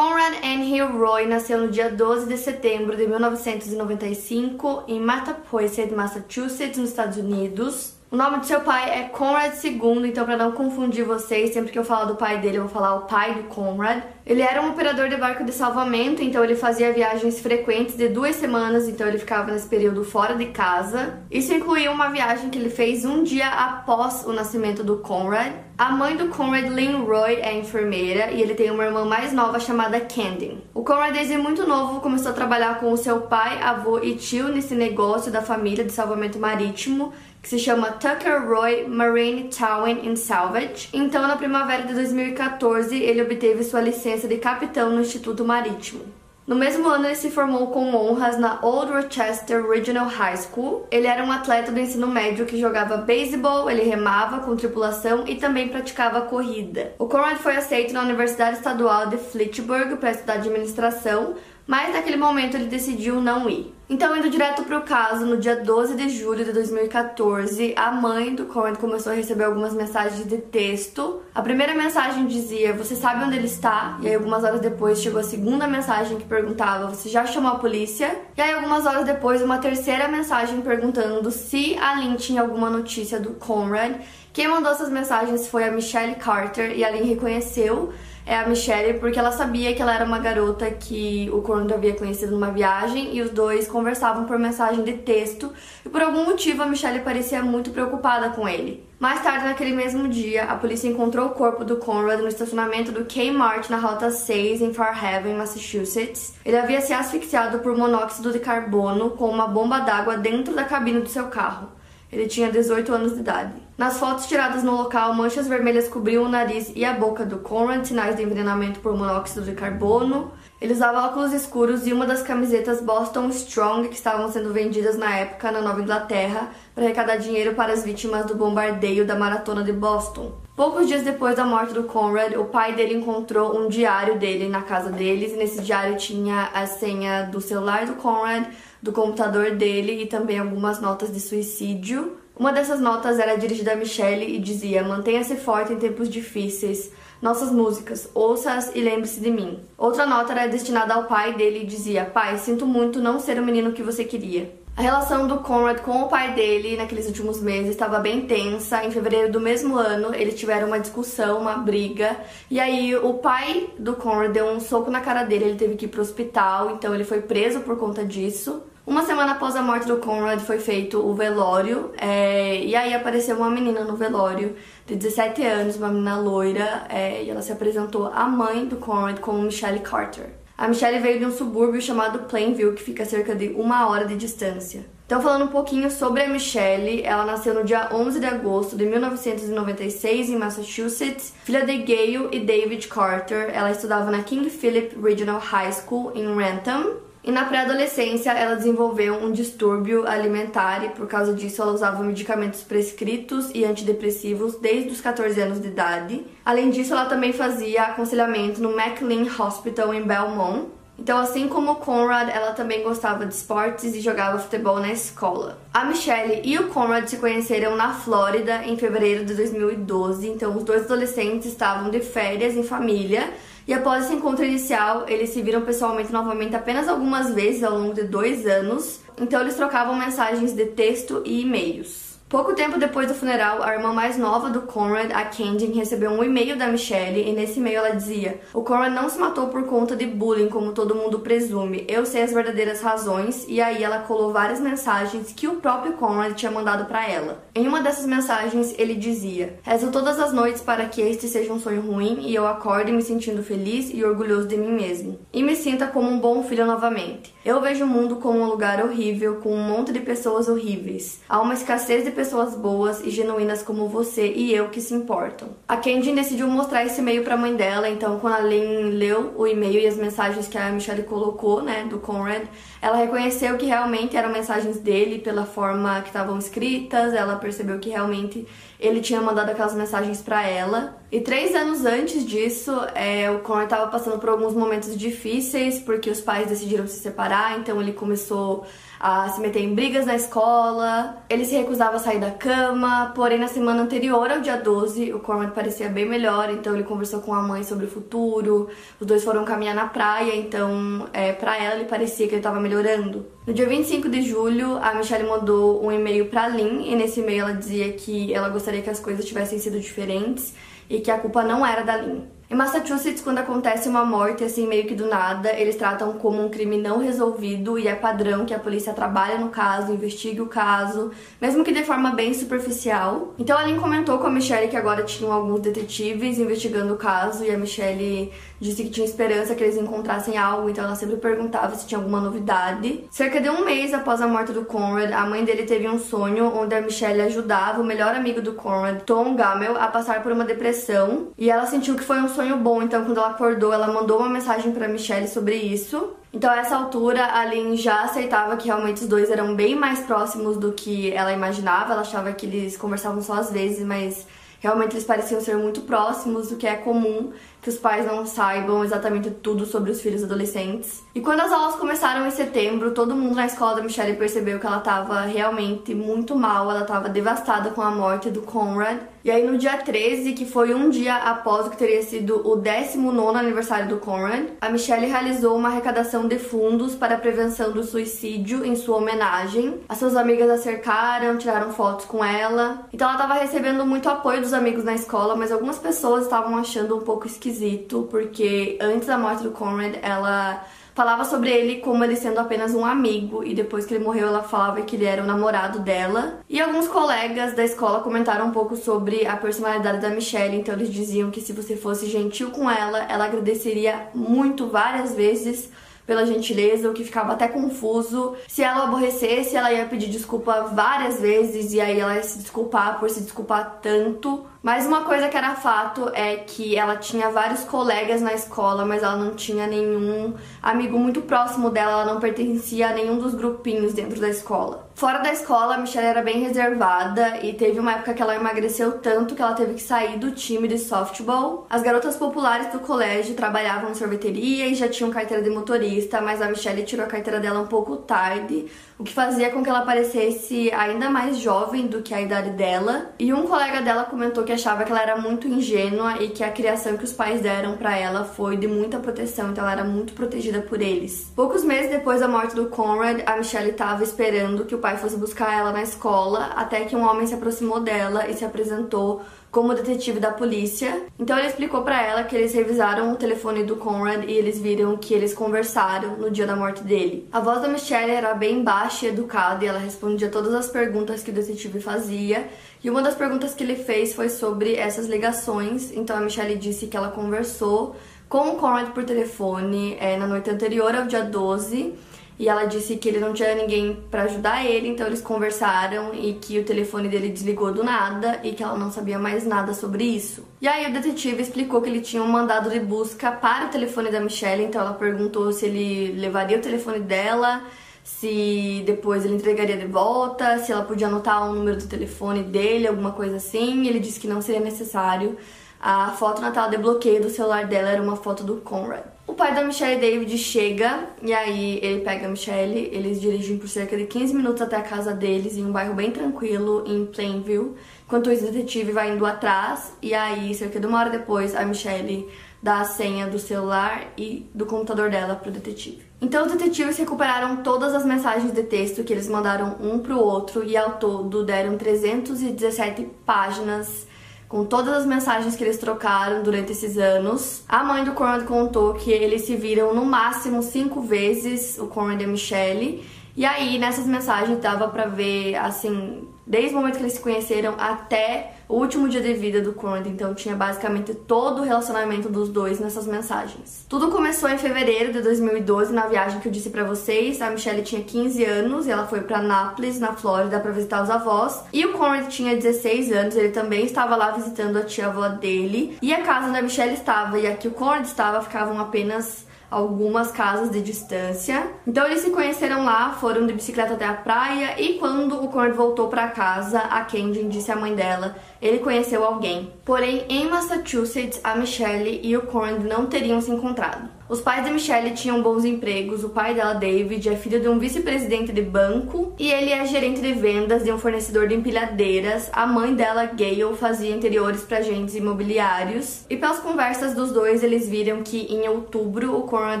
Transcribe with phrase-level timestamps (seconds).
[0.00, 6.88] Conrad Henry Roy nasceu no dia 12 de setembro de 1995 em Mattapoisett, Massachusetts, nos
[6.88, 7.99] Estados Unidos.
[8.12, 11.78] O nome do seu pai é Conrad II, então para não confundir vocês, sempre que
[11.78, 14.02] eu falar do pai dele, eu vou falar o pai do Conrad.
[14.26, 18.34] Ele era um operador de barco de salvamento, então ele fazia viagens frequentes de duas
[18.34, 21.20] semanas, então ele ficava nesse período fora de casa.
[21.30, 25.52] Isso incluía uma viagem que ele fez um dia após o nascimento do Conrad.
[25.78, 29.58] A mãe do Conrad, Lynn Roy, é enfermeira e ele tem uma irmã mais nova
[29.60, 30.58] chamada Candy.
[30.74, 34.48] O Conrad, desde muito novo, começou a trabalhar com o seu pai, avô e tio
[34.48, 37.12] nesse negócio da família de salvamento marítimo
[37.42, 40.88] que se chama Tucker Roy Marine Towing and Salvage.
[40.92, 46.04] Então, na primavera de 2014, ele obteve sua licença de capitão no Instituto Marítimo.
[46.50, 50.84] No mesmo ano, ele se formou com honras na Old Rochester Regional High School.
[50.90, 55.36] Ele era um atleta do ensino médio que jogava beisebol, ele remava com tripulação e
[55.36, 56.92] também praticava corrida.
[56.98, 61.36] O Conrad foi aceito na Universidade Estadual de Fitchburg para estudar administração,
[61.70, 63.72] mas naquele momento ele decidiu não ir.
[63.88, 68.34] Então, indo direto para o caso, no dia 12 de julho de 2014, a mãe
[68.34, 71.22] do Conrad começou a receber algumas mensagens de texto.
[71.32, 73.98] A primeira mensagem dizia: Você sabe onde ele está?
[74.02, 77.58] E aí, algumas horas depois, chegou a segunda mensagem que perguntava: Você já chamou a
[77.58, 78.20] polícia?
[78.36, 83.20] E aí, algumas horas depois, uma terceira mensagem perguntando se a Lynn tinha alguma notícia
[83.20, 83.94] do Conrad.
[84.32, 87.92] Quem mandou essas mensagens foi a Michelle Carter e a Lynn reconheceu
[88.26, 91.94] é a Michelle porque ela sabia que ela era uma garota que o Conrad havia
[91.94, 95.52] conhecido numa viagem e os dois conversavam por mensagem de texto
[95.84, 98.88] e por algum motivo a Michelle parecia muito preocupada com ele.
[98.98, 103.06] Mais tarde naquele mesmo dia, a polícia encontrou o corpo do Conrad no estacionamento do
[103.06, 106.34] Kmart na Rota 6 em Fairhaven, Massachusetts.
[106.44, 111.00] Ele havia se asfixiado por monóxido de carbono com uma bomba d'água dentro da cabine
[111.00, 111.79] do seu carro.
[112.12, 113.52] Ele tinha 18 anos de idade.
[113.78, 117.84] Nas fotos tiradas no local, manchas vermelhas cobriam o nariz e a boca do Conrad,
[117.84, 120.32] sinais de envenenamento por monóxido de carbono.
[120.60, 125.16] Ele usava óculos escuros e uma das camisetas Boston Strong que estavam sendo vendidas na
[125.16, 129.72] época na Nova Inglaterra para arrecadar dinheiro para as vítimas do bombardeio da Maratona de
[129.72, 130.32] Boston.
[130.54, 134.60] Poucos dias depois da morte do Conrad, o pai dele encontrou um diário dele na
[134.60, 138.44] casa deles e nesse diário tinha a senha do celular do Conrad,
[138.82, 142.16] do computador dele e também algumas notas de suicídio.
[142.38, 146.90] Uma dessas notas era dirigida a Michelle e dizia: Mantenha-se forte em tempos difíceis.
[147.20, 149.60] Nossas músicas, ouça-as e lembre-se de mim.
[149.76, 153.44] Outra nota era destinada ao pai dele e dizia: Pai, sinto muito não ser o
[153.44, 154.58] menino que você queria.
[154.74, 158.82] A relação do Conrad com o pai dele naqueles últimos meses estava bem tensa.
[158.82, 162.16] Em fevereiro do mesmo ano, eles tiveram uma discussão, uma briga.
[162.50, 165.84] E aí, o pai do Conrad deu um soco na cara dele, ele teve que
[165.84, 168.62] ir pro hospital, então ele foi preso por conta disso.
[168.90, 173.36] Uma semana após a morte do Conrad foi feito o velório, é, e aí apareceu
[173.36, 178.06] uma menina no velório de 17 anos, uma menina loira, é, e ela se apresentou
[178.08, 180.30] à mãe do Conrad como Michelle Carter.
[180.58, 184.04] A Michelle veio de um subúrbio chamado Plainville, que fica a cerca de uma hora
[184.06, 184.84] de distância.
[185.06, 188.86] Então, falando um pouquinho sobre a Michelle, ela nasceu no dia 11 de agosto de
[188.86, 193.50] 1996 em Massachusetts, filha de Gayle e David Carter.
[193.54, 199.14] Ela estudava na King Philip Regional High School em Rentham, e na pré-adolescência ela desenvolveu
[199.14, 205.00] um distúrbio alimentar e por causa disso ela usava medicamentos prescritos e antidepressivos desde os
[205.00, 206.24] 14 anos de idade.
[206.44, 210.68] Além disso, ela também fazia aconselhamento no McLean Hospital em Belmont.
[210.98, 215.58] Então, assim como Conrad, ela também gostava de esportes e jogava futebol na escola.
[215.72, 220.28] A Michelle e o Conrad se conheceram na Flórida em fevereiro de 2012.
[220.28, 223.30] Então, os dois adolescentes estavam de férias em família
[223.70, 227.94] e após esse encontro inicial, eles se viram pessoalmente novamente apenas algumas vezes ao longo
[227.94, 232.09] de dois anos, então eles trocavam mensagens de texto e e-mails.
[232.30, 236.22] Pouco tempo depois do funeral, a irmã mais nova do Conrad, a Candy, recebeu um
[236.22, 239.96] e-mail da Michelle e nesse e-mail ela dizia: O Conrad não se matou por conta
[239.96, 241.84] de bullying, como todo mundo presume.
[241.88, 243.44] Eu sei as verdadeiras razões.
[243.48, 247.42] E aí ela colou várias mensagens que o próprio Conrad tinha mandado para ela.
[247.52, 251.58] Em uma dessas mensagens, ele dizia: Rezo todas as noites para que este seja um
[251.58, 255.18] sonho ruim e eu acorde me sentindo feliz e orgulhoso de mim mesmo.
[255.32, 257.34] E me sinta como um bom filho novamente.
[257.42, 261.22] Eu vejo o mundo como um lugar horrível, com um monte de pessoas horríveis.
[261.26, 265.48] Há uma escassez de pessoas boas e genuínas como você e eu que se importam.
[265.66, 269.46] A Kendin decidiu mostrar esse e-mail pra mãe dela, então quando a Lynn leu o
[269.46, 272.42] e-mail e as mensagens que a Michelle colocou, né, do Conrad,
[272.82, 277.88] ela reconheceu que realmente eram mensagens dele pela forma que estavam escritas, ela percebeu que
[277.88, 278.46] realmente
[278.80, 280.96] ele tinha mandado aquelas mensagens para ela.
[281.12, 286.08] E três anos antes disso, é, o Conrad estava passando por alguns momentos difíceis porque
[286.08, 288.64] os pais decidiram se separar, então ele começou
[289.00, 293.38] a se meter em brigas na escola, ele se recusava a sair da cama, porém
[293.38, 297.32] na semana anterior ao dia 12 o Cormac parecia bem melhor, então ele conversou com
[297.32, 298.68] a mãe sobre o futuro,
[299.00, 302.60] os dois foram caminhar na praia, então é, pra ela ele parecia que ele tava
[302.60, 303.24] melhorando.
[303.46, 306.82] No dia 25 de julho, a Michelle mandou um e-mail pra Lynn.
[306.82, 310.54] E nesse e-mail ela dizia que ela gostaria que as coisas tivessem sido diferentes
[310.88, 312.20] e que a culpa não era da Lynn.
[312.50, 316.48] Em Massachusetts, quando acontece uma morte assim meio que do nada, eles tratam como um
[316.48, 321.12] crime não resolvido e é padrão que a polícia trabalhe no caso, investigue o caso,
[321.40, 323.34] mesmo que de forma bem superficial.
[323.38, 327.44] Então a Lynn comentou com a Michelle que agora tinham alguns detetives investigando o caso
[327.44, 331.74] e a Michelle disse que tinha esperança que eles encontrassem algo, então ela sempre perguntava
[331.74, 333.04] se tinha alguma novidade.
[333.10, 336.46] Cerca de um mês após a morte do Conrad, a mãe dele teve um sonho
[336.54, 340.44] onde a Michelle ajudava o melhor amigo do Conrad, Tom Gamel, a passar por uma
[340.44, 344.18] depressão e ela sentiu que foi um sonho bom, então quando ela acordou, ela mandou
[344.18, 346.14] uma mensagem para Michelle sobre isso.
[346.32, 350.00] Então, a essa altura, a Lynn já aceitava que realmente os dois eram bem mais
[350.00, 351.92] próximos do que ela imaginava.
[351.92, 354.28] Ela achava que eles conversavam só às vezes, mas
[354.60, 358.82] realmente eles pareciam ser muito próximos, do que é comum que os pais não saibam
[358.84, 361.02] exatamente tudo sobre os filhos adolescentes.
[361.14, 364.66] E quando as aulas começaram em setembro, todo mundo na escola da Michelle percebeu que
[364.66, 368.98] ela estava realmente muito mal, ela estava devastada com a morte do Conrad.
[369.22, 372.56] E aí no dia 13, que foi um dia após o que teria sido o
[372.56, 377.82] 19 aniversário do Conrad, a Michelle realizou uma arrecadação de fundos para a prevenção do
[377.82, 379.80] suicídio em sua homenagem.
[379.86, 382.86] As suas amigas a cercaram, tiraram fotos com ela.
[382.94, 386.96] Então ela estava recebendo muito apoio dos amigos na escola, mas algumas pessoas estavam achando
[386.96, 390.64] um pouco esquisito esquisito, porque antes da morte do Conrad, ela
[390.94, 394.42] falava sobre ele como ele sendo apenas um amigo e depois que ele morreu ela
[394.42, 396.40] falava que ele era o namorado dela.
[396.48, 400.92] E alguns colegas da escola comentaram um pouco sobre a personalidade da Michelle, então eles
[400.92, 405.70] diziam que se você fosse gentil com ela, ela agradeceria muito várias vezes
[406.10, 408.34] pela gentileza, o que ficava até confuso.
[408.48, 412.98] Se ela aborrecesse, ela ia pedir desculpa várias vezes e aí ela ia se desculpar
[412.98, 414.44] por se desculpar tanto.
[414.60, 419.04] Mas uma coisa que era fato é que ela tinha vários colegas na escola, mas
[419.04, 423.94] ela não tinha nenhum amigo muito próximo dela, ela não pertencia a nenhum dos grupinhos
[423.94, 424.89] dentro da escola.
[425.00, 428.98] Fora da escola, a Michelle era bem reservada e teve uma época que ela emagreceu
[428.98, 431.66] tanto que ela teve que sair do time de softball.
[431.70, 436.42] As garotas populares do colégio trabalhavam em sorveteria e já tinham carteira de motorista, mas
[436.42, 438.66] a Michelle tirou a carteira dela um pouco tarde,
[438.98, 443.10] o que fazia com que ela parecesse ainda mais jovem do que a idade dela.
[443.18, 446.52] E um colega dela comentou que achava que ela era muito ingênua e que a
[446.52, 450.12] criação que os pais deram para ela foi de muita proteção, então ela era muito
[450.12, 451.32] protegida por eles.
[451.34, 455.16] Poucos meses depois da morte do Conrad, a Michelle estava esperando que o pai fosse
[455.16, 459.74] buscar ela na escola, até que um homem se aproximou dela e se apresentou como
[459.74, 461.02] detetive da polícia.
[461.18, 464.96] Então ele explicou para ela que eles revisaram o telefone do Conrad e eles viram
[464.96, 467.28] que eles conversaram no dia da morte dele.
[467.32, 471.22] A voz da Michelle era bem baixa e educada e ela respondia todas as perguntas
[471.22, 472.48] que o detetive fazia.
[472.82, 475.92] E uma das perguntas que ele fez foi sobre essas ligações.
[475.92, 477.96] Então a Michelle disse que ela conversou
[478.28, 482.09] com o Conrad por telefone é, na noite anterior ao dia 12
[482.40, 486.32] e ela disse que ele não tinha ninguém para ajudar ele, então eles conversaram e
[486.32, 490.04] que o telefone dele desligou do nada e que ela não sabia mais nada sobre
[490.04, 490.42] isso.
[490.58, 494.10] E aí o detetive explicou que ele tinha um mandado de busca para o telefone
[494.10, 497.62] da Michelle, então ela perguntou se ele levaria o telefone dela,
[498.02, 502.88] se depois ele entregaria de volta, se ela podia anotar o número do telefone dele,
[502.88, 503.86] alguma coisa assim.
[503.86, 505.36] Ele disse que não seria necessário.
[505.78, 509.02] A foto na tela de bloqueio do celular dela era uma foto do Conrad.
[509.30, 513.68] O pai da Michelle David chega e aí ele pega a Michelle, eles dirigem por
[513.68, 517.76] cerca de 15 minutos até a casa deles em um bairro bem tranquilo em Plainville.
[518.04, 522.28] Enquanto o detetive vai indo atrás e aí cerca de uma hora depois a Michelle
[522.60, 526.02] dá a senha do celular e do computador dela pro detetive.
[526.20, 530.64] Então os detetives recuperaram todas as mensagens de texto que eles mandaram um pro outro
[530.64, 534.09] e ao todo deram 317 páginas
[534.50, 537.62] com todas as mensagens que eles trocaram durante esses anos.
[537.68, 542.20] A mãe do Conrad contou que eles se viram no máximo cinco vezes, o Conrad
[542.20, 543.04] e a Michelle,
[543.40, 547.74] E aí, nessas mensagens, dava pra ver, assim, desde o momento que eles se conheceram
[547.78, 552.50] até o último dia de vida do Conrad, então tinha basicamente todo o relacionamento dos
[552.50, 553.86] dois nessas mensagens.
[553.88, 557.40] Tudo começou em fevereiro de 2012, na viagem que eu disse para vocês.
[557.40, 561.08] A Michelle tinha 15 anos e ela foi para Nápoles, na Flórida, para visitar os
[561.08, 561.64] avós.
[561.72, 565.96] E o Conrad tinha 16 anos, ele também estava lá visitando a tia-avó dele.
[566.02, 570.30] E a casa da Michelle estava e a que o Conrad estava ficavam apenas algumas
[570.32, 571.70] casas de distância.
[571.86, 575.74] Então eles se conheceram lá, foram de bicicleta até a praia e quando o Conrad
[575.74, 579.72] voltou para casa, a Kendin disse à mãe dela, ele conheceu alguém.
[579.84, 584.19] Porém, em Massachusetts, a Michelle e o Conrad não teriam se encontrado.
[584.30, 586.22] Os pais da Michelle tinham bons empregos.
[586.22, 590.20] O pai dela, David, é filho de um vice-presidente de banco e ele é gerente
[590.20, 592.48] de vendas de um fornecedor de empilhadeiras.
[592.52, 596.24] A mãe dela, Gail, fazia interiores para agentes imobiliários.
[596.30, 599.80] E pelas conversas dos dois, eles viram que em outubro o Conrad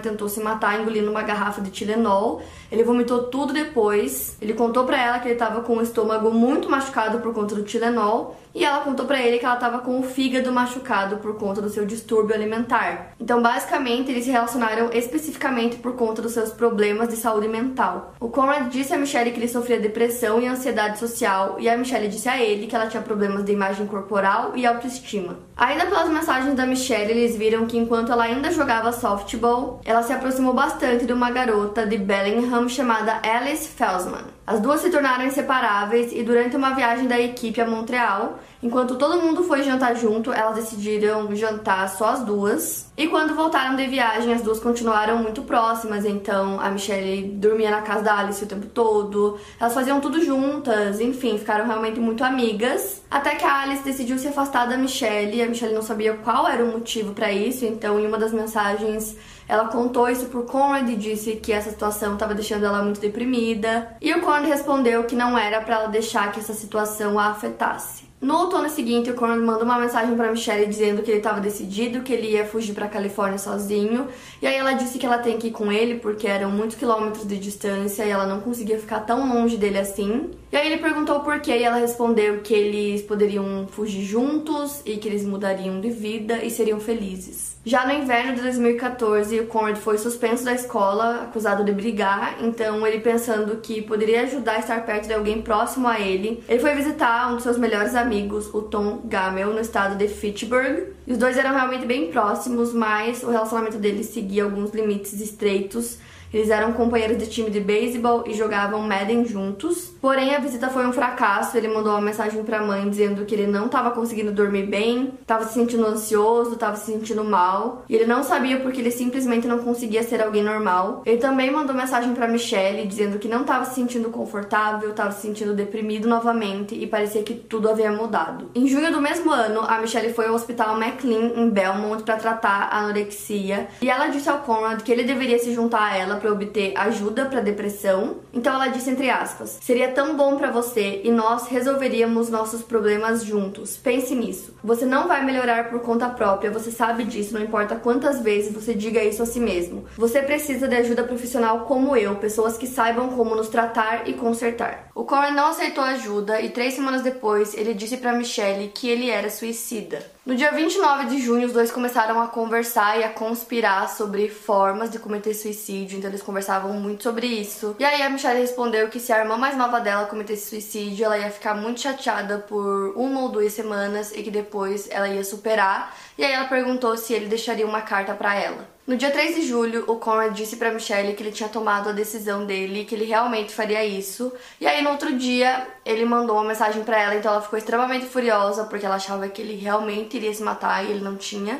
[0.00, 2.42] tentou se matar engolindo uma garrafa de Tylenol.
[2.72, 4.36] Ele vomitou tudo depois.
[4.42, 7.62] Ele contou para ela que ele estava com o estômago muito machucado por conta do
[7.62, 11.62] Tylenol e ela contou para ele que ela estava com o fígado machucado por conta
[11.62, 13.12] do seu distúrbio alimentar.
[13.18, 18.14] Então, basicamente, eles se relacionaram especificamente por conta dos seus problemas de saúde mental.
[18.20, 22.08] O Conrad disse a Michelle que ele sofria depressão e ansiedade social, e a Michelle
[22.08, 25.38] disse a ele que ela tinha problemas de imagem corporal e autoestima.
[25.56, 30.12] Ainda pelas mensagens da Michelle, eles viram que enquanto ela ainda jogava softball, ela se
[30.12, 34.24] aproximou bastante de uma garota de Bellingham chamada Alice Felsman.
[34.50, 39.22] As duas se tornaram inseparáveis e durante uma viagem da equipe a Montreal, enquanto todo
[39.22, 42.90] mundo foi jantar junto, elas decidiram jantar só as duas.
[42.96, 47.82] E quando voltaram de viagem, as duas continuaram muito próximas, então a Michelle dormia na
[47.82, 53.02] casa da Alice o tempo todo, elas faziam tudo juntas, enfim, ficaram realmente muito amigas.
[53.08, 56.64] Até que a Alice decidiu se afastar da Michelle, a Michelle não sabia qual era
[56.64, 59.16] o motivo para isso, então em uma das mensagens
[59.50, 63.96] ela contou isso pro Conrad e disse que essa situação estava deixando ela muito deprimida.
[64.00, 68.09] E o Conrad respondeu que não era para ela deixar que essa situação a afetasse.
[68.20, 72.02] No outono seguinte, o Conrad mandou uma mensagem para Michelle dizendo que ele estava decidido,
[72.02, 74.08] que ele ia fugir para Califórnia sozinho.
[74.42, 77.26] E aí ela disse que ela tem que ir com ele porque eram muitos quilômetros
[77.26, 80.32] de distância e ela não conseguia ficar tão longe dele assim.
[80.52, 84.98] E aí ele perguntou por quê e ela respondeu que eles poderiam fugir juntos e
[84.98, 87.50] que eles mudariam de vida e seriam felizes.
[87.64, 92.86] Já no inverno de 2014, o Conrad foi suspenso da escola, acusado de brigar, então
[92.86, 96.74] ele pensando que poderia ajudar a estar perto de alguém próximo a ele, ele foi
[96.74, 98.09] visitar um dos seus melhores amigos,
[98.52, 100.92] o Tom Gamel, no estado de Fitchburg.
[101.06, 105.98] E os dois eram realmente bem próximos, mas o relacionamento deles seguia alguns limites estreitos
[106.32, 109.92] eles eram companheiros de time de beisebol e jogavam Madden juntos.
[110.00, 111.56] Porém, a visita foi um fracasso.
[111.56, 115.12] Ele mandou uma mensagem para a mãe dizendo que ele não estava conseguindo dormir bem,
[115.20, 119.46] estava se sentindo ansioso, estava se sentindo mal, e ele não sabia porque ele simplesmente
[119.46, 121.02] não conseguia ser alguém normal.
[121.04, 125.22] Ele também mandou mensagem para Michelle dizendo que não estava se sentindo confortável, estava se
[125.22, 128.50] sentindo deprimido novamente e parecia que tudo havia mudado.
[128.54, 132.68] Em junho do mesmo ano, a Michelle foi ao hospital McLean em Belmont para tratar
[132.70, 136.30] a anorexia, e ela disse ao Conrad que ele deveria se juntar a ela para
[136.30, 138.18] obter ajuda para depressão.
[138.32, 143.24] Então ela disse entre aspas: "Seria tão bom para você e nós resolveríamos nossos problemas
[143.24, 143.76] juntos.
[143.76, 144.54] Pense nisso.
[144.62, 148.74] Você não vai melhorar por conta própria, você sabe disso, não importa quantas vezes você
[148.74, 149.84] diga isso a si mesmo.
[149.96, 154.90] Você precisa de ajuda profissional como eu, pessoas que saibam como nos tratar e consertar."
[154.94, 159.08] O Corey não aceitou ajuda e três semanas depois ele disse para Michelle que ele
[159.08, 160.04] era suicida.
[160.30, 164.88] No dia 29 de junho, os dois começaram a conversar e a conspirar sobre formas
[164.88, 167.74] de cometer suicídio, então eles conversavam muito sobre isso.
[167.80, 171.18] E aí a Michelle respondeu que se a irmã mais nova dela cometesse suicídio, ela
[171.18, 175.96] ia ficar muito chateada por uma ou duas semanas e que depois ela ia superar.
[176.20, 178.68] E aí ela perguntou se ele deixaria uma carta para ela.
[178.86, 181.92] No dia 3 de julho, o Conrad disse para Michelle que ele tinha tomado a
[181.92, 184.30] decisão dele, que ele realmente faria isso.
[184.60, 188.04] E aí no outro dia, ele mandou uma mensagem para ela, então ela ficou extremamente
[188.04, 191.58] furiosa porque ela achava que ele realmente iria se matar e ele não tinha.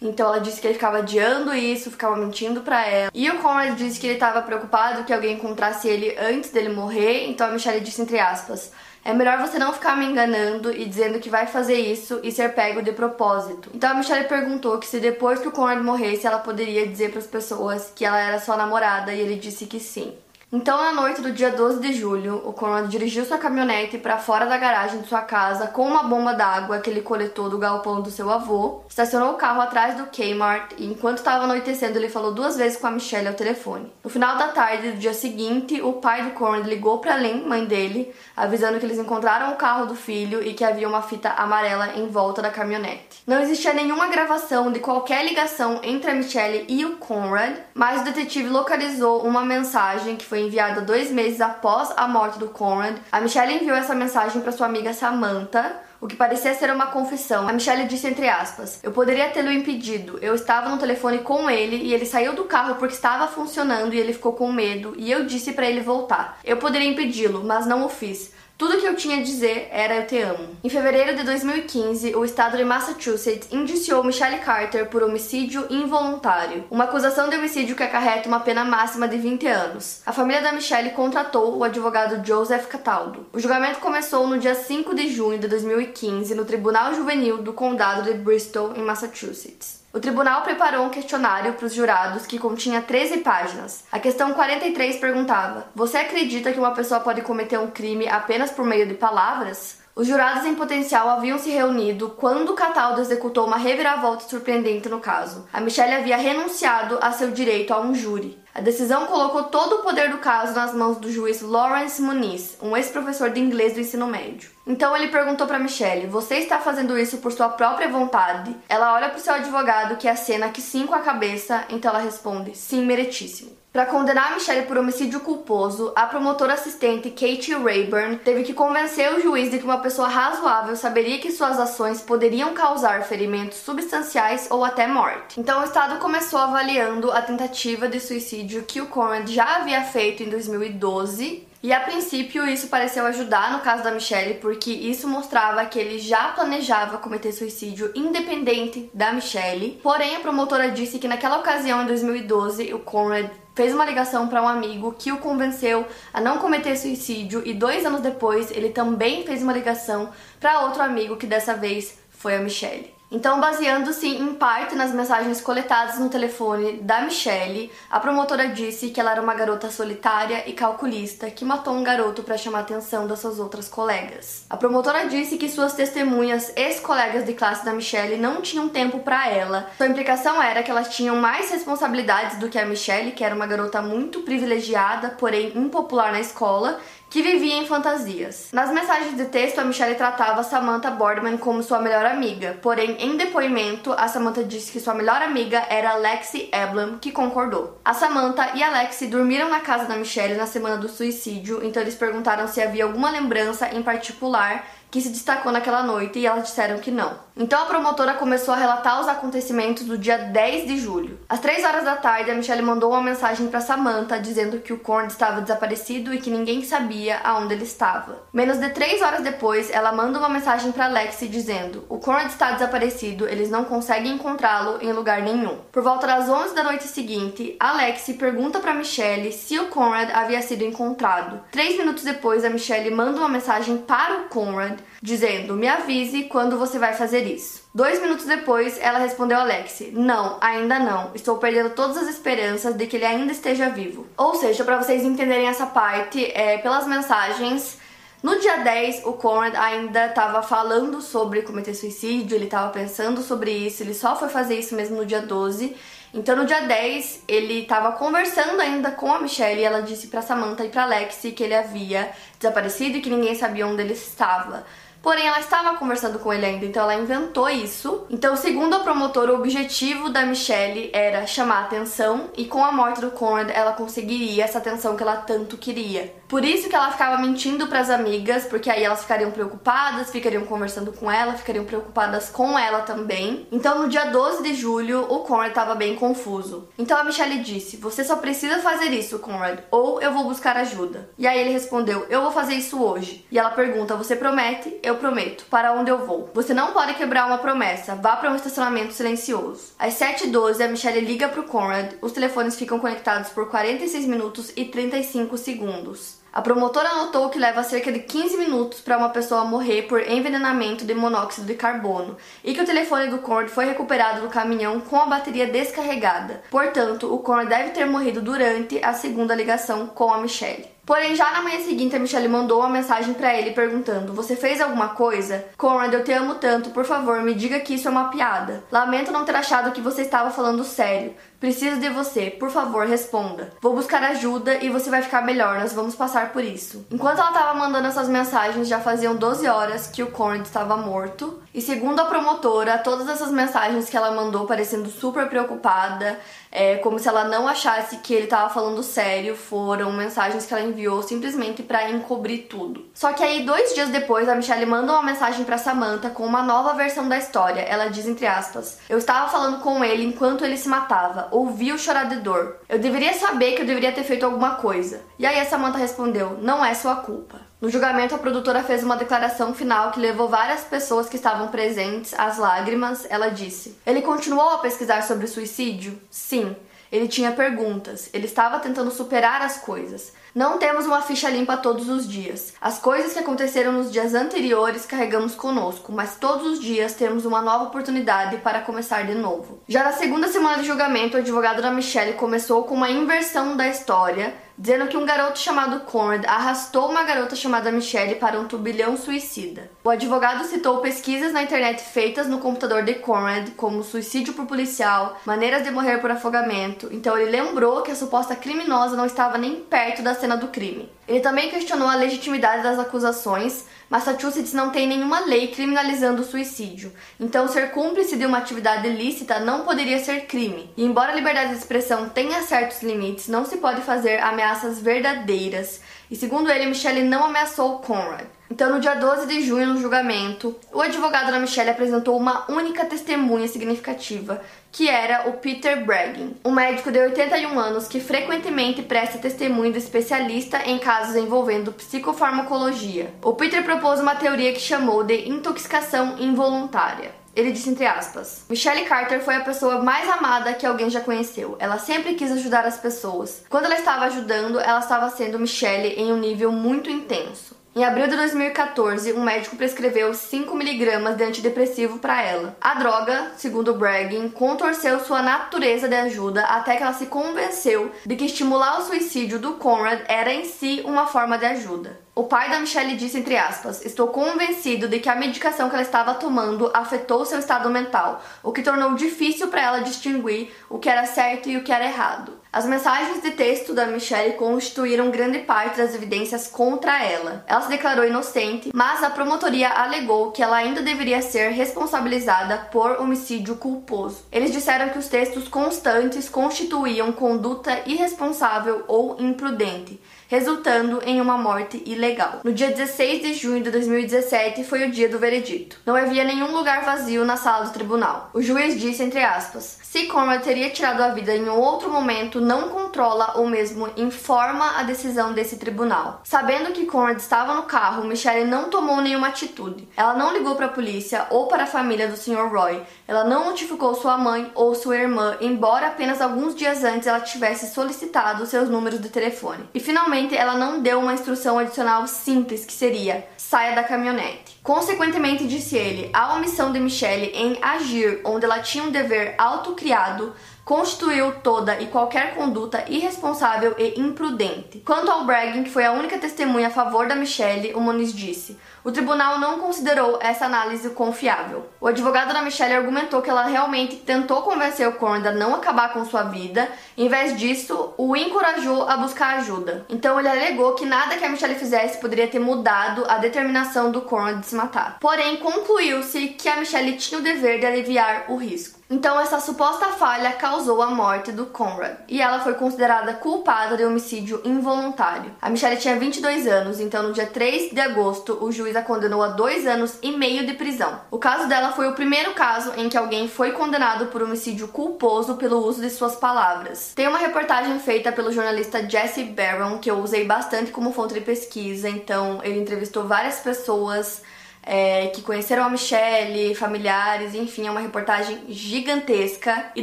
[0.00, 3.10] Então ela disse que ele ficava adiando isso, ficava mentindo para ela.
[3.12, 7.26] E o Conrad disse que ele estava preocupado que alguém encontrasse ele antes dele morrer,
[7.28, 8.72] então a Michelle disse entre aspas:
[9.04, 12.54] é melhor você não ficar me enganando e dizendo que vai fazer isso e ser
[12.54, 13.70] pego de propósito.
[13.74, 17.18] Então a Michelle perguntou que se depois que o Conrad morresse, ela poderia dizer para
[17.18, 20.14] as pessoas que ela era sua namorada e ele disse que sim.
[20.52, 24.46] Então, na noite do dia 12 de julho, o Conrad dirigiu sua caminhonete para fora
[24.46, 28.10] da garagem de sua casa com uma bomba d'água que ele coletou do galpão do
[28.10, 32.56] seu avô, estacionou o carro atrás do Kmart e, enquanto estava anoitecendo, ele falou duas
[32.56, 33.92] vezes com a Michelle ao telefone.
[34.02, 37.64] No final da tarde do dia seguinte, o pai do Conrad ligou para Lynn, mãe
[37.64, 41.94] dele, avisando que eles encontraram o carro do filho e que havia uma fita amarela
[41.94, 43.22] em volta da caminhonete.
[43.24, 48.04] Não existia nenhuma gravação de qualquer ligação entre a Michelle e o Conrad, mas o
[48.04, 53.20] detetive localizou uma mensagem que foi enviada dois meses após a morte do Conrad, a
[53.20, 57.46] Michelle enviou essa mensagem para sua amiga Samantha, o que parecia ser uma confissão.
[57.46, 60.18] A Michelle disse entre aspas: Eu poderia tê-lo impedido.
[60.22, 63.98] Eu estava no telefone com ele e ele saiu do carro porque estava funcionando e
[63.98, 66.38] ele ficou com medo e eu disse para ele voltar.
[66.42, 68.32] Eu poderia impedi-lo, mas não o fiz.
[68.60, 70.50] Tudo que eu tinha a dizer era eu te amo.
[70.62, 76.84] Em fevereiro de 2015, o estado de Massachusetts indiciou Michelle Carter por homicídio involuntário, uma
[76.84, 80.02] acusação de homicídio que acarreta uma pena máxima de 20 anos.
[80.04, 83.24] A família da Michelle contratou o advogado Joseph Cataldo.
[83.32, 88.02] O julgamento começou no dia 5 de junho de 2015 no Tribunal Juvenil do Condado
[88.02, 89.79] de Bristol, em Massachusetts.
[89.92, 93.82] O tribunal preparou um questionário para os jurados que continha 13 páginas.
[93.90, 98.64] A questão 43 perguntava: Você acredita que uma pessoa pode cometer um crime apenas por
[98.64, 99.80] meio de palavras?
[99.96, 105.48] Os jurados em potencial haviam se reunido quando Cataldo executou uma reviravolta surpreendente no caso.
[105.52, 108.39] A Michelle havia renunciado a seu direito a um júri.
[108.52, 112.76] A decisão colocou todo o poder do caso nas mãos do juiz Lawrence Muniz, um
[112.76, 114.50] ex-professor de inglês do ensino médio.
[114.66, 119.08] Então ele perguntou para Michelle: "Você está fazendo isso por sua própria vontade?" Ela olha
[119.08, 122.84] para o seu advogado que acena que sim com a cabeça, então ela responde: "Sim,
[122.84, 129.14] meritíssimo." Para condenar Michelle por homicídio culposo, a promotora assistente Kate Rayburn teve que convencer
[129.14, 134.48] o juiz de que uma pessoa razoável saberia que suas ações poderiam causar ferimentos substanciais
[134.50, 135.38] ou até morte.
[135.38, 140.24] Então o Estado começou avaliando a tentativa de suicídio que o Conrad já havia feito
[140.24, 145.64] em 2012 e a princípio isso pareceu ajudar no caso da Michelle, porque isso mostrava
[145.66, 149.78] que ele já planejava cometer suicídio independente da Michelle.
[149.82, 154.42] Porém, a promotora disse que naquela ocasião, em 2012, o Conrad fez uma ligação para
[154.42, 159.22] um amigo que o convenceu a não cometer suicídio e dois anos depois ele também
[159.26, 160.08] fez uma ligação
[160.40, 162.99] para outro amigo que dessa vez foi a Michelle.
[163.12, 169.00] Então, baseando-se em parte nas mensagens coletadas no telefone da Michelle, a promotora disse que
[169.00, 173.08] ela era uma garota solitária e calculista que matou um garoto para chamar a atenção
[173.08, 174.44] das suas outras colegas.
[174.48, 179.28] A promotora disse que suas testemunhas, ex-colegas de classe da Michelle, não tinham tempo para
[179.28, 179.68] ela.
[179.76, 183.46] Sua implicação era que elas tinham mais responsabilidades do que a Michelle, que era uma
[183.46, 186.78] garota muito privilegiada, porém impopular na escola,
[187.10, 188.48] que vivia em fantasias.
[188.52, 193.16] Nas mensagens de texto, a Michelle tratava Samantha Boardman como sua melhor amiga, porém, em
[193.16, 197.78] depoimento, a Samantha disse que sua melhor amiga era Lexi Eblam, que concordou.
[197.84, 201.82] A Samantha e a Lexi dormiram na casa da Michelle na semana do suicídio, então
[201.82, 206.44] eles perguntaram se havia alguma lembrança em particular que se destacou naquela noite e elas
[206.44, 207.30] disseram que não.
[207.36, 211.18] Então a promotora começou a relatar os acontecimentos do dia 10 de julho.
[211.28, 214.78] Às 3 horas da tarde, a Michelle mandou uma mensagem para Samantha dizendo que o
[214.78, 218.22] Corn estava desaparecido e que ninguém sabia aonde ele estava.
[218.32, 222.52] Menos de 3 horas depois, ela manda uma mensagem para Lexi dizendo: "O Corn está
[222.52, 225.56] desaparecido, eles não conseguem encontrá-lo em lugar nenhum".
[225.72, 230.10] Por volta das 11 da noite seguinte, a Lexi pergunta para Michelle se o Conrad
[230.12, 231.40] havia sido encontrado.
[231.50, 236.58] Três minutos depois, a Michelle manda uma mensagem para o Conrad dizendo: Me avise quando
[236.58, 237.62] você vai fazer isso.
[237.74, 241.12] Dois minutos depois, ela respondeu a Lexi: Não, ainda não.
[241.14, 244.06] Estou perdendo todas as esperanças de que ele ainda esteja vivo.
[244.16, 247.78] Ou seja, para vocês entenderem essa parte, é, pelas mensagens.
[248.22, 253.50] No dia 10, o Conrad ainda estava falando sobre cometer suicídio, ele estava pensando sobre
[253.50, 255.74] isso, ele só foi fazer isso mesmo no dia 12.
[256.12, 260.20] Então no dia 10, ele estava conversando ainda com a Michelle e ela disse para
[260.20, 264.66] Samantha e para Lexi que ele havia desaparecido e que ninguém sabia onde ele estava.
[265.02, 268.06] Porém, ela estava conversando com ele ainda, então ela inventou isso.
[268.10, 273.00] Então, segundo a promotora, o objetivo da Michelle era chamar atenção e com a morte
[273.00, 276.14] do Conrad ela conseguiria essa atenção que ela tanto queria.
[276.28, 280.44] Por isso que ela ficava mentindo para as amigas, porque aí elas ficariam preocupadas, ficariam
[280.44, 283.48] conversando com ela, ficariam preocupadas com ela também.
[283.50, 286.68] Então, no dia 12 de julho, o Conrad estava bem confuso.
[286.78, 291.10] Então a Michelle disse: "Você só precisa fazer isso, Conrad, ou eu vou buscar ajuda".
[291.18, 293.26] E aí ele respondeu: "Eu vou fazer isso hoje".
[293.30, 295.44] E ela pergunta: "Você promete?" Eu prometo.
[295.48, 296.28] Para onde eu vou?
[296.34, 297.94] Você não pode quebrar uma promessa.
[297.94, 299.72] Vá para um estacionamento silencioso.
[299.78, 301.92] Às 7h12, a Michelle liga pro Conrad.
[302.02, 306.18] Os telefones ficam conectados por 46 minutos e 35 segundos.
[306.32, 310.84] A promotora notou que leva cerca de 15 minutos para uma pessoa morrer por envenenamento
[310.84, 314.96] de monóxido de carbono e que o telefone do Conrad foi recuperado do caminhão com
[314.96, 316.42] a bateria descarregada.
[316.50, 320.66] Portanto, o Conrad deve ter morrido durante a segunda ligação com a Michelle.
[320.90, 324.60] Porém, já na manhã seguinte, a Michelle mandou uma mensagem para ele perguntando: Você fez
[324.60, 325.44] alguma coisa?
[325.56, 328.64] Conrad, eu te amo tanto, por favor, me diga que isso é uma piada.
[328.72, 331.14] Lamento não ter achado que você estava falando sério.
[331.40, 333.50] Preciso de você, por favor, responda.
[333.62, 336.84] Vou buscar ajuda e você vai ficar melhor, nós vamos passar por isso.
[336.90, 341.40] Enquanto ela estava mandando essas mensagens, já faziam 12 horas que o Conrad estava morto.
[341.54, 346.20] E segundo a promotora, todas essas mensagens que ela mandou parecendo super preocupada,
[346.50, 350.62] é, como se ela não achasse que ele estava falando sério, foram mensagens que ela
[350.62, 352.86] enviou simplesmente para encobrir tudo.
[352.92, 356.42] Só que aí, dois dias depois, a Michelle manda uma mensagem para Samantha com uma
[356.42, 357.60] nova versão da história.
[357.60, 361.78] Ela diz entre aspas: Eu estava falando com ele enquanto ele se matava ouvi o
[361.78, 362.56] chorar de dor.
[362.68, 365.00] Eu deveria saber que eu deveria ter feito alguma coisa.
[365.18, 367.49] E aí a Samantha respondeu: Não é sua culpa.
[367.60, 372.14] No julgamento, a produtora fez uma declaração final que levou várias pessoas que estavam presentes
[372.14, 373.06] às lágrimas.
[373.10, 376.00] Ela disse: Ele continuou a pesquisar sobre suicídio?
[376.10, 376.56] Sim.
[376.90, 380.12] Ele tinha perguntas, ele estava tentando superar as coisas.
[380.34, 382.54] Não temos uma ficha limpa todos os dias.
[382.60, 387.42] As coisas que aconteceram nos dias anteriores carregamos conosco, mas todos os dias temos uma
[387.42, 389.60] nova oportunidade para começar de novo.
[389.66, 393.66] Já na segunda semana de julgamento, o advogado da Michelle começou com uma inversão da
[393.66, 398.94] história dizendo que um garoto chamado Conrad arrastou uma garota chamada Michelle para um turbilhão
[398.94, 399.70] suicida.
[399.82, 405.18] O advogado citou pesquisas na internet feitas no computador de Conrad, como suicídio por policial,
[405.24, 409.56] maneiras de morrer por afogamento, então ele lembrou que a suposta criminosa não estava nem
[409.56, 410.88] perto da cena do crime.
[411.08, 416.92] Ele também questionou a legitimidade das acusações, Massachusetts não tem nenhuma lei criminalizando o suicídio,
[417.18, 420.72] então ser cúmplice de uma atividade ilícita não poderia ser crime.
[420.76, 425.80] E embora a liberdade de expressão tenha certos limites, não se pode fazer ameaças verdadeiras.
[426.08, 428.26] E segundo ele, Michelle não ameaçou Conrad.
[428.50, 432.84] Então, no dia 12 de junho, no julgamento, o advogado da Michelle apresentou uma única
[432.84, 439.18] testemunha significativa, que era o Peter Bragging, um médico de 81 anos que frequentemente presta
[439.18, 443.14] testemunho de especialista em casos envolvendo psicofarmacologia.
[443.22, 447.12] O Peter propôs uma teoria que chamou de intoxicação involuntária.
[447.34, 451.56] Ele disse entre aspas: Michelle Carter foi a pessoa mais amada que alguém já conheceu.
[451.58, 453.42] Ela sempre quis ajudar as pessoas.
[453.48, 457.58] Quando ela estava ajudando, ela estava sendo Michelle em um nível muito intenso.
[457.74, 462.56] Em abril de 2014, um médico prescreveu 5mg de antidepressivo para ela.
[462.60, 468.16] A droga, segundo Bragging, contorceu sua natureza de ajuda até que ela se convenceu de
[468.16, 471.96] que estimular o suicídio do Conrad era em si uma forma de ajuda.
[472.20, 475.82] O pai da Michelle disse, entre aspas, estou convencido de que a medicação que ela
[475.82, 480.90] estava tomando afetou seu estado mental, o que tornou difícil para ela distinguir o que
[480.90, 482.38] era certo e o que era errado.
[482.52, 487.42] As mensagens de texto da Michelle constituíram grande parte das evidências contra ela.
[487.46, 493.00] Ela se declarou inocente, mas a promotoria alegou que ela ainda deveria ser responsabilizada por
[493.00, 494.26] homicídio culposo.
[494.30, 499.98] Eles disseram que os textos constantes constituíam conduta irresponsável ou imprudente,
[500.30, 502.40] resultando em uma morte ilegal.
[502.44, 505.76] No dia 16 de junho de 2017 foi o dia do veredito.
[505.84, 508.30] Não havia nenhum lugar vazio na sala do tribunal.
[508.32, 512.68] O juiz disse entre aspas: se Conrad teria tirado a vida em outro momento, não
[512.68, 516.20] controla ou mesmo informa a decisão desse tribunal.
[516.22, 519.88] Sabendo que Conrad estava no carro, Michelle não tomou nenhuma atitude.
[519.96, 522.48] Ela não ligou para a polícia ou para a família do Sr.
[522.52, 522.80] Roy.
[523.08, 527.74] Ela não notificou sua mãe ou sua irmã, embora apenas alguns dias antes ela tivesse
[527.74, 529.68] solicitado seus números de telefone.
[529.74, 534.58] E finalmente, ela não deu uma instrução adicional simples que seria: saia da caminhonete.
[534.62, 540.34] Consequentemente, disse ele, a omissão de Michelle em agir onde ela tinha um dever autocriado
[540.64, 544.78] constituiu toda e qualquer conduta irresponsável e imprudente.
[544.84, 548.56] Quanto ao Bragging, que foi a única testemunha a favor da Michelle, o Muniz disse:
[548.84, 551.66] o tribunal não considerou essa análise confiável.
[551.80, 555.92] O advogado da Michelle argumentou que ela realmente tentou convencer o Conrad a não acabar
[555.92, 559.84] com sua vida, em vez disso, o encorajou a buscar ajuda.
[559.88, 564.02] Então ele alegou que nada que a Michelle fizesse poderia ter mudado a determinação do
[564.02, 564.98] Conrad de se matar.
[565.00, 568.79] Porém, concluiu-se que a Michelle tinha o dever de aliviar o risco.
[568.92, 573.84] Então, essa suposta falha causou a morte do Conrad e ela foi considerada culpada de
[573.84, 575.30] homicídio involuntário.
[575.40, 579.22] A Michelle tinha 22 anos, então no dia 3 de agosto o juiz a condenou
[579.22, 581.02] a dois anos e meio de prisão.
[581.08, 585.36] O caso dela foi o primeiro caso em que alguém foi condenado por homicídio culposo
[585.36, 586.92] pelo uso de suas palavras.
[586.92, 591.20] Tem uma reportagem feita pelo jornalista Jesse Barron que eu usei bastante como fonte de
[591.20, 594.20] pesquisa, então ele entrevistou várias pessoas
[594.62, 599.72] é, que conheceram a Michelle, familiares, enfim, é uma reportagem gigantesca.
[599.74, 599.82] E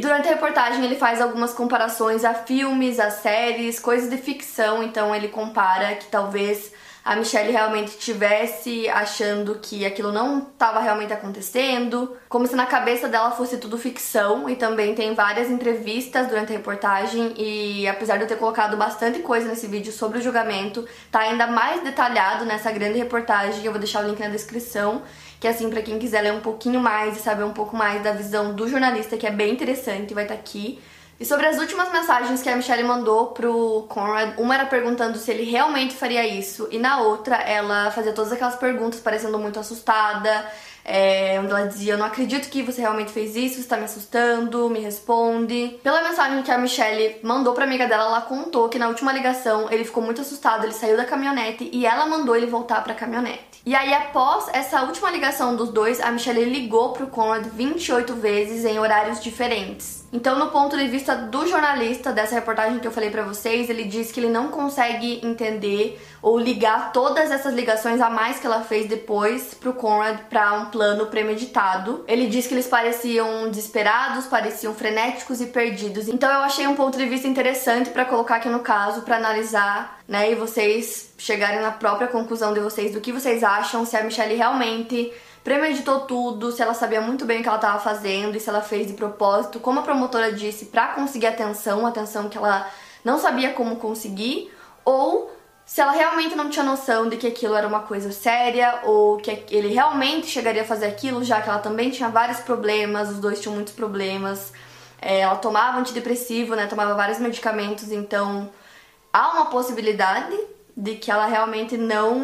[0.00, 5.14] durante a reportagem ele faz algumas comparações a filmes, a séries, coisas de ficção, então
[5.14, 6.72] ele compara que talvez
[7.08, 13.08] a Michelle realmente estivesse achando que aquilo não estava realmente acontecendo, como se na cabeça
[13.08, 14.46] dela fosse tudo ficção.
[14.46, 17.32] E também tem várias entrevistas durante a reportagem.
[17.38, 21.46] E apesar de eu ter colocado bastante coisa nesse vídeo sobre o julgamento, tá ainda
[21.46, 23.64] mais detalhado nessa grande reportagem.
[23.64, 25.00] Eu vou deixar o link na descrição
[25.40, 28.12] que assim para quem quiser ler um pouquinho mais e saber um pouco mais da
[28.12, 30.78] visão do jornalista, que é bem interessante, vai estar tá aqui.
[31.20, 35.30] E sobre as últimas mensagens que a Michelle mandou pro Conrad, uma era perguntando se
[35.32, 40.46] ele realmente faria isso, e na outra ela fazia todas aquelas perguntas parecendo muito assustada,
[40.84, 43.84] é, onde ela dizia: Eu não acredito que você realmente fez isso, você está me
[43.84, 45.78] assustando, me responde.
[45.82, 49.70] Pela mensagem que a Michelle mandou pra amiga dela, ela contou que na última ligação
[49.70, 53.60] ele ficou muito assustado, ele saiu da caminhonete e ela mandou ele voltar pra caminhonete.
[53.66, 58.64] E aí, após essa última ligação dos dois, a Michelle ligou pro Conrad 28 vezes
[58.64, 60.06] em horários diferentes.
[60.10, 63.84] Então, no ponto de vista do jornalista dessa reportagem que eu falei para vocês, ele
[63.84, 68.62] diz que ele não consegue entender ou ligar todas essas ligações a mais que ela
[68.62, 72.04] fez depois pro Conrad para um plano premeditado.
[72.08, 76.08] Ele diz que eles pareciam desesperados, pareciam frenéticos e perdidos.
[76.08, 80.00] Então, eu achei um ponto de vista interessante para colocar aqui no caso, para analisar,
[80.08, 84.02] né, e vocês chegarem na própria conclusão de vocês do que vocês acham se a
[84.02, 85.12] Michelle realmente
[85.44, 88.60] premeditou tudo, se ela sabia muito bem o que ela estava fazendo e se ela
[88.60, 92.68] fez de propósito, como a promotora disse, para conseguir atenção, atenção que ela
[93.04, 94.52] não sabia como conseguir,
[94.84, 95.30] ou
[95.68, 99.44] se ela realmente não tinha noção de que aquilo era uma coisa séria ou que
[99.50, 103.38] ele realmente chegaria a fazer aquilo, já que ela também tinha vários problemas, os dois
[103.38, 104.50] tinham muitos problemas.
[105.00, 106.66] É, ela tomava antidepressivo, né?
[106.66, 108.50] Tomava vários medicamentos, então
[109.12, 110.34] há uma possibilidade
[110.78, 112.16] de que ela realmente não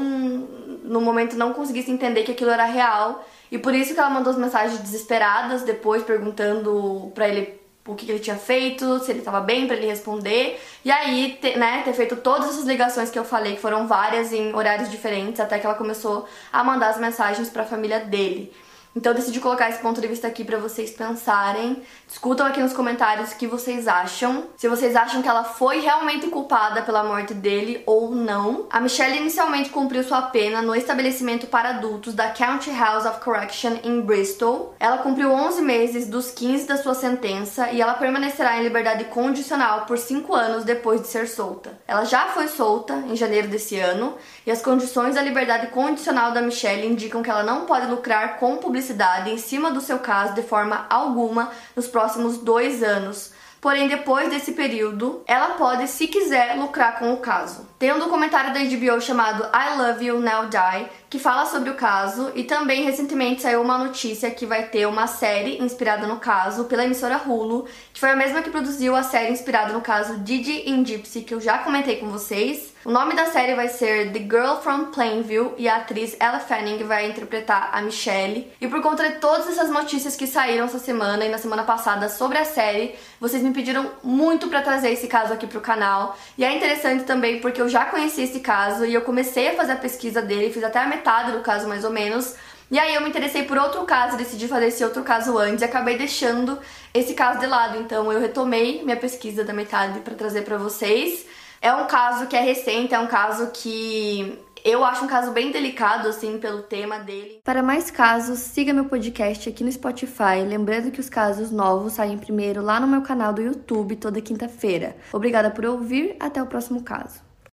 [0.84, 3.26] no momento não conseguisse entender que aquilo era real.
[3.50, 8.10] E por isso que ela mandou as mensagens desesperadas depois, perguntando pra ele o que
[8.10, 10.60] ele tinha feito, se ele estava bem para ele responder.
[10.84, 14.54] E aí, né, ter feito todas essas ligações que eu falei, que foram várias em
[14.54, 18.52] horários diferentes, até que ela começou a mandar as mensagens para a família dele.
[18.96, 21.82] Então eu decidi colocar esse ponto de vista aqui para vocês pensarem.
[22.06, 24.44] Discutam aqui nos comentários o que vocês acham.
[24.56, 28.66] Se vocês acham que ela foi realmente culpada pela morte dele ou não.
[28.70, 33.78] A Michelle inicialmente cumpriu sua pena no estabelecimento para adultos da County House of Correction
[33.82, 34.74] em Bristol.
[34.78, 39.86] Ela cumpriu 11 meses dos 15 da sua sentença e ela permanecerá em liberdade condicional
[39.86, 41.78] por 5 anos depois de ser solta.
[41.88, 44.14] Ela já foi solta em janeiro desse ano
[44.46, 48.56] e as condições da liberdade condicional da Michelle indicam que ela não pode lucrar com
[48.56, 53.32] publicidade em cima do seu caso de forma alguma nos próximos dois anos.
[53.64, 57.66] Porém, depois desse período, ela pode, se quiser, lucrar com o caso.
[57.78, 61.74] Tem um documentário da HBO chamado I Love You Now Die, que fala sobre o
[61.74, 66.64] caso, e também recentemente saiu uma notícia que vai ter uma série inspirada no caso
[66.64, 70.68] pela emissora Hulu, que foi a mesma que produziu a série inspirada no caso Didi
[70.68, 72.73] in Gypsy, que eu já comentei com vocês.
[72.84, 76.84] O nome da série vai ser The Girl from Plainville e a atriz Ella Fanning
[76.84, 78.52] vai interpretar a Michelle.
[78.60, 82.10] E por conta de todas essas notícias que saíram essa semana e na semana passada
[82.10, 86.14] sobre a série, vocês me pediram muito para trazer esse caso aqui pro canal.
[86.36, 89.72] E é interessante também porque eu já conheci esse caso e eu comecei a fazer
[89.72, 92.34] a pesquisa dele, fiz até a metade do caso mais ou menos.
[92.70, 95.64] E aí eu me interessei por outro caso, decidi fazer esse outro caso antes e
[95.64, 96.58] acabei deixando
[96.92, 97.78] esse caso de lado.
[97.78, 101.24] Então eu retomei minha pesquisa da metade para trazer para vocês.
[101.64, 105.50] É um caso que é recente, é um caso que eu acho um caso bem
[105.50, 107.40] delicado, assim, pelo tema dele.
[107.42, 110.44] Para mais casos, siga meu podcast aqui no Spotify.
[110.46, 114.94] Lembrando que os casos novos saem primeiro lá no meu canal do YouTube toda quinta-feira.
[115.10, 117.23] Obrigada por ouvir, até o próximo caso.